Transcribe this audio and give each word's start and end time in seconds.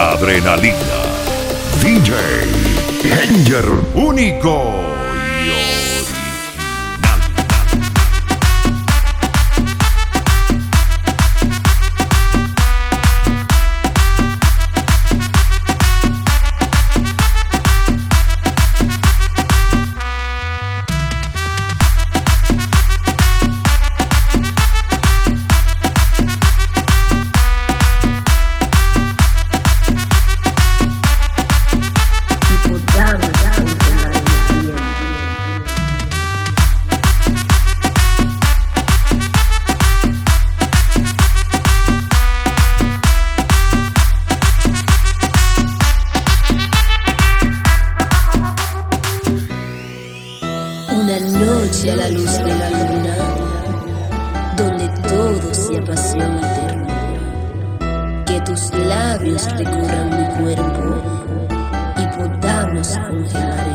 adrenalina. 0.00 1.00
DJ 1.82 2.10
Danger 3.02 3.68
único. 3.94 5.79
recorran 59.56 60.10
mi 60.10 60.26
cuerpo 60.42 61.02
y 61.96 62.06
podamos 62.16 62.98
congelar 62.98 63.69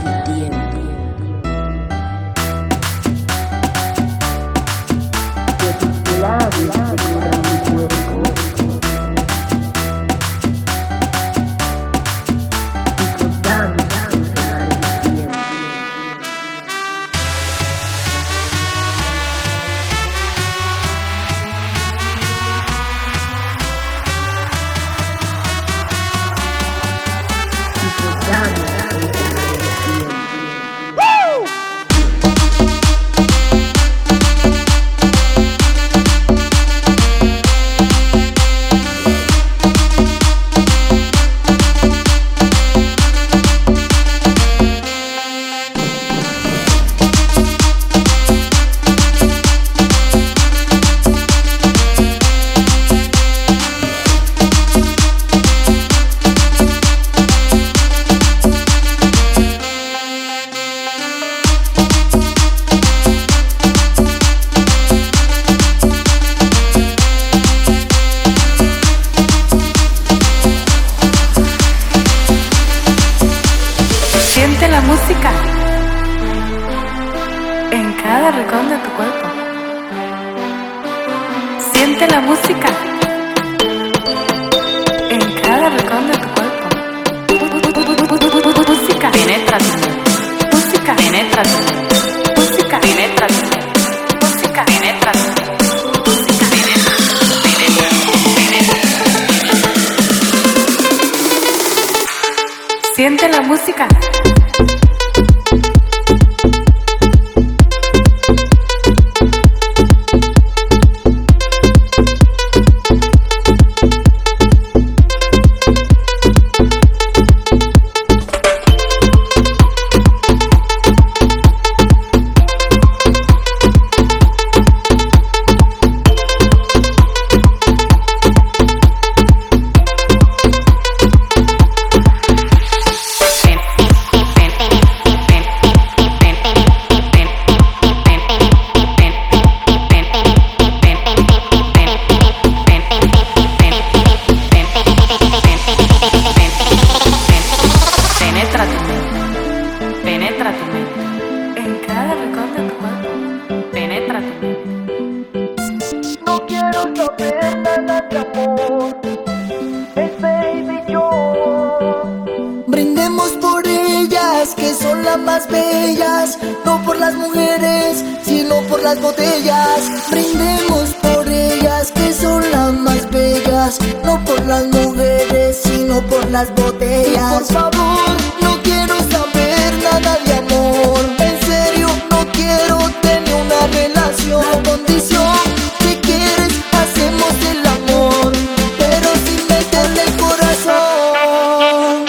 que 164.53 164.73
son 164.75 165.03
las 165.03 165.17
más 165.17 165.47
bellas, 165.49 166.37
no 166.65 166.83
por 166.83 166.99
las 166.99 167.15
mujeres, 167.15 168.03
sino 168.23 168.61
por 168.63 168.83
las 168.83 169.01
botellas. 169.01 169.79
Brindemos 170.11 170.89
por 171.01 171.27
ellas 171.27 171.91
que 171.91 172.13
son 172.13 172.43
las 172.51 172.73
más 172.73 173.09
bellas, 173.09 173.79
no 174.03 174.23
por 174.23 174.45
las 174.45 174.65
mujeres, 174.67 175.61
sino 175.63 176.01
por 176.01 176.29
las 176.29 176.53
botellas. 176.53 177.43
Por 177.43 177.45
favor, 177.45 178.09
no 178.41 178.61
quiero 178.61 178.95
saber 179.09 179.73
nada 179.81 180.19
de 180.25 180.33
amor. 180.35 180.99
En 181.19 181.39
serio, 181.47 181.87
no 182.11 182.27
quiero 182.31 182.77
tener 183.01 183.33
una 183.33 183.67
relación. 183.67 184.43
Condición 184.63 185.37
que 185.79 185.99
quieres, 186.01 186.53
hacemos 186.81 187.33
el 187.51 187.65
amor, 187.65 188.31
pero 188.77 189.09
sin 189.25 189.47
meterle 189.47 190.03
el 190.03 190.15
corazón. 190.17 192.05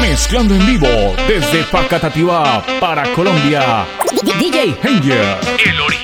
Mezclando 0.00 0.54
en 0.54 0.66
vivo 0.66 0.93
desde 1.26 1.64
Facatativá 1.64 2.62
para 2.80 3.12
Colombia. 3.12 3.86
DJ 4.38 4.76
Hanger, 4.82 5.38
el 5.64 5.80
origen. 5.80 6.03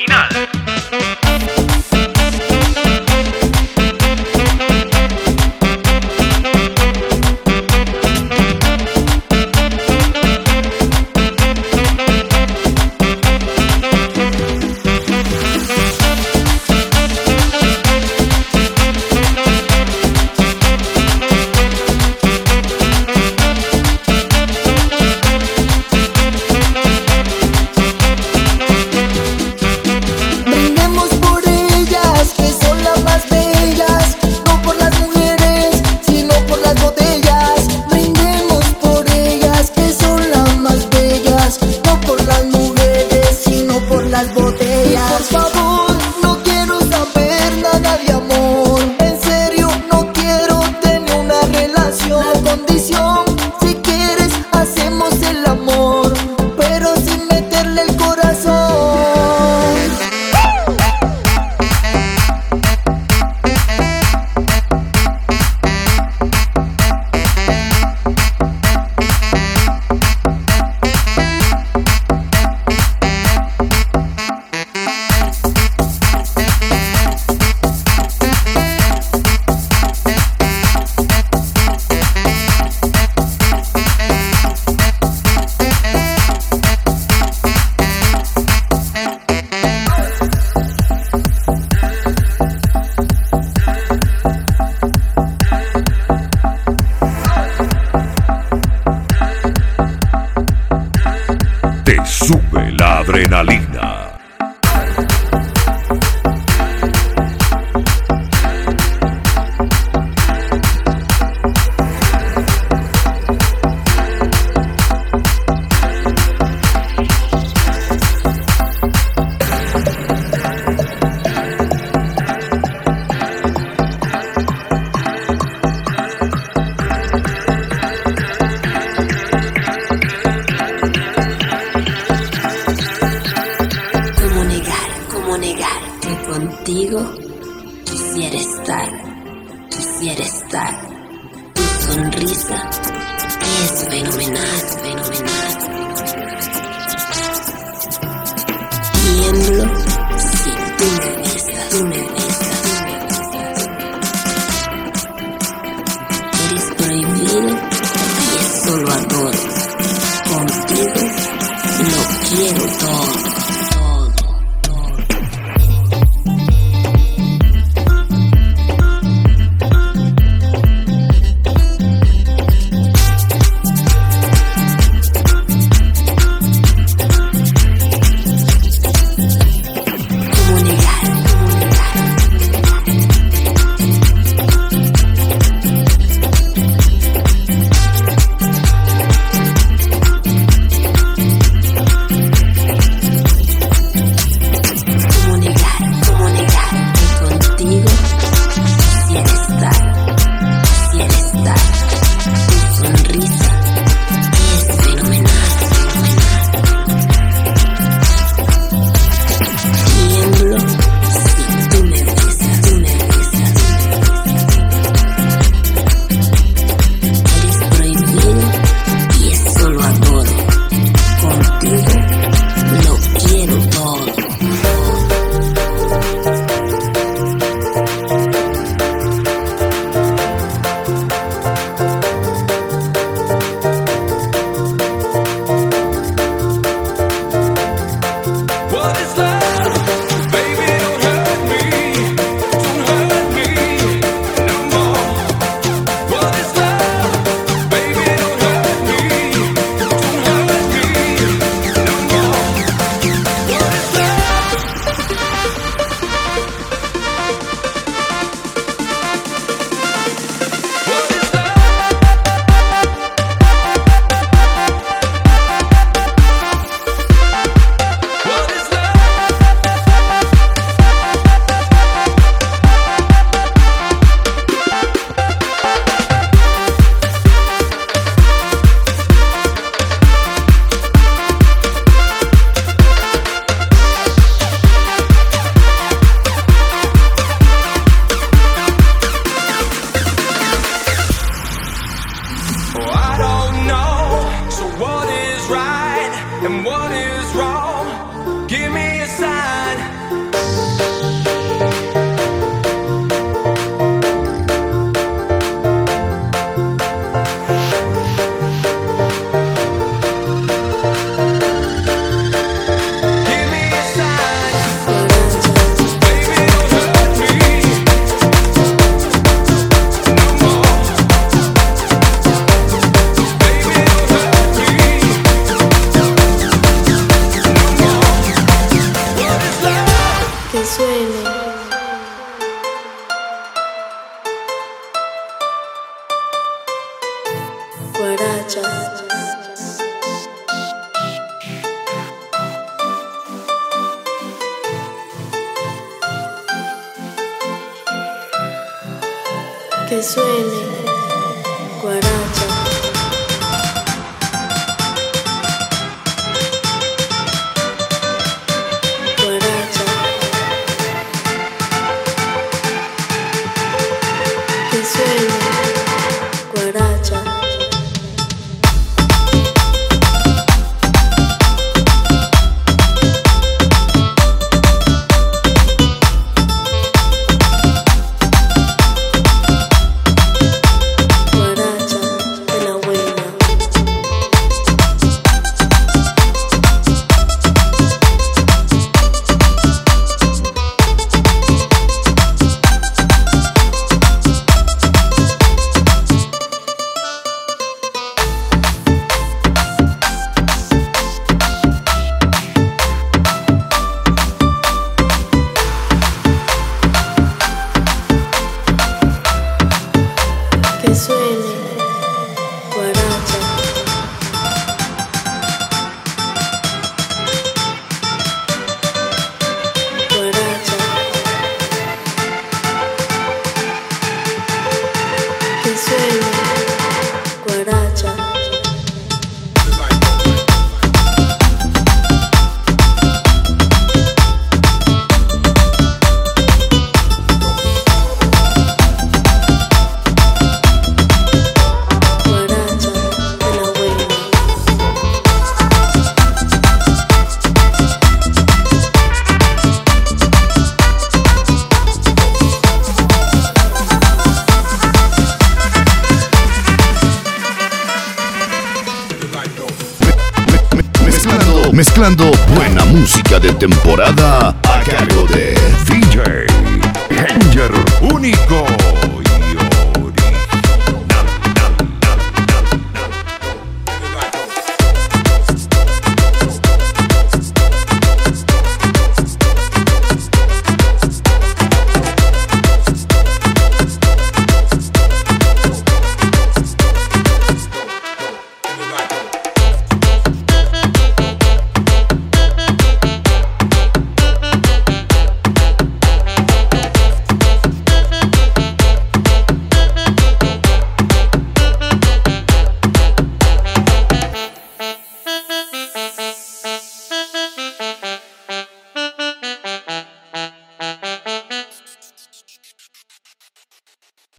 adrenalina. 103.21 103.60
Tu 140.31 141.63
sonrisa 141.87 142.71
es 143.65 143.85
fenomenal, 143.89 144.61
fenomenal. 144.81 145.53
Tiemblo 148.93 149.70
te 349.91 350.01
suene. 350.05 350.80
Buena 462.55 462.83
música 462.87 463.39
de 463.39 463.53
temporada 463.53 464.57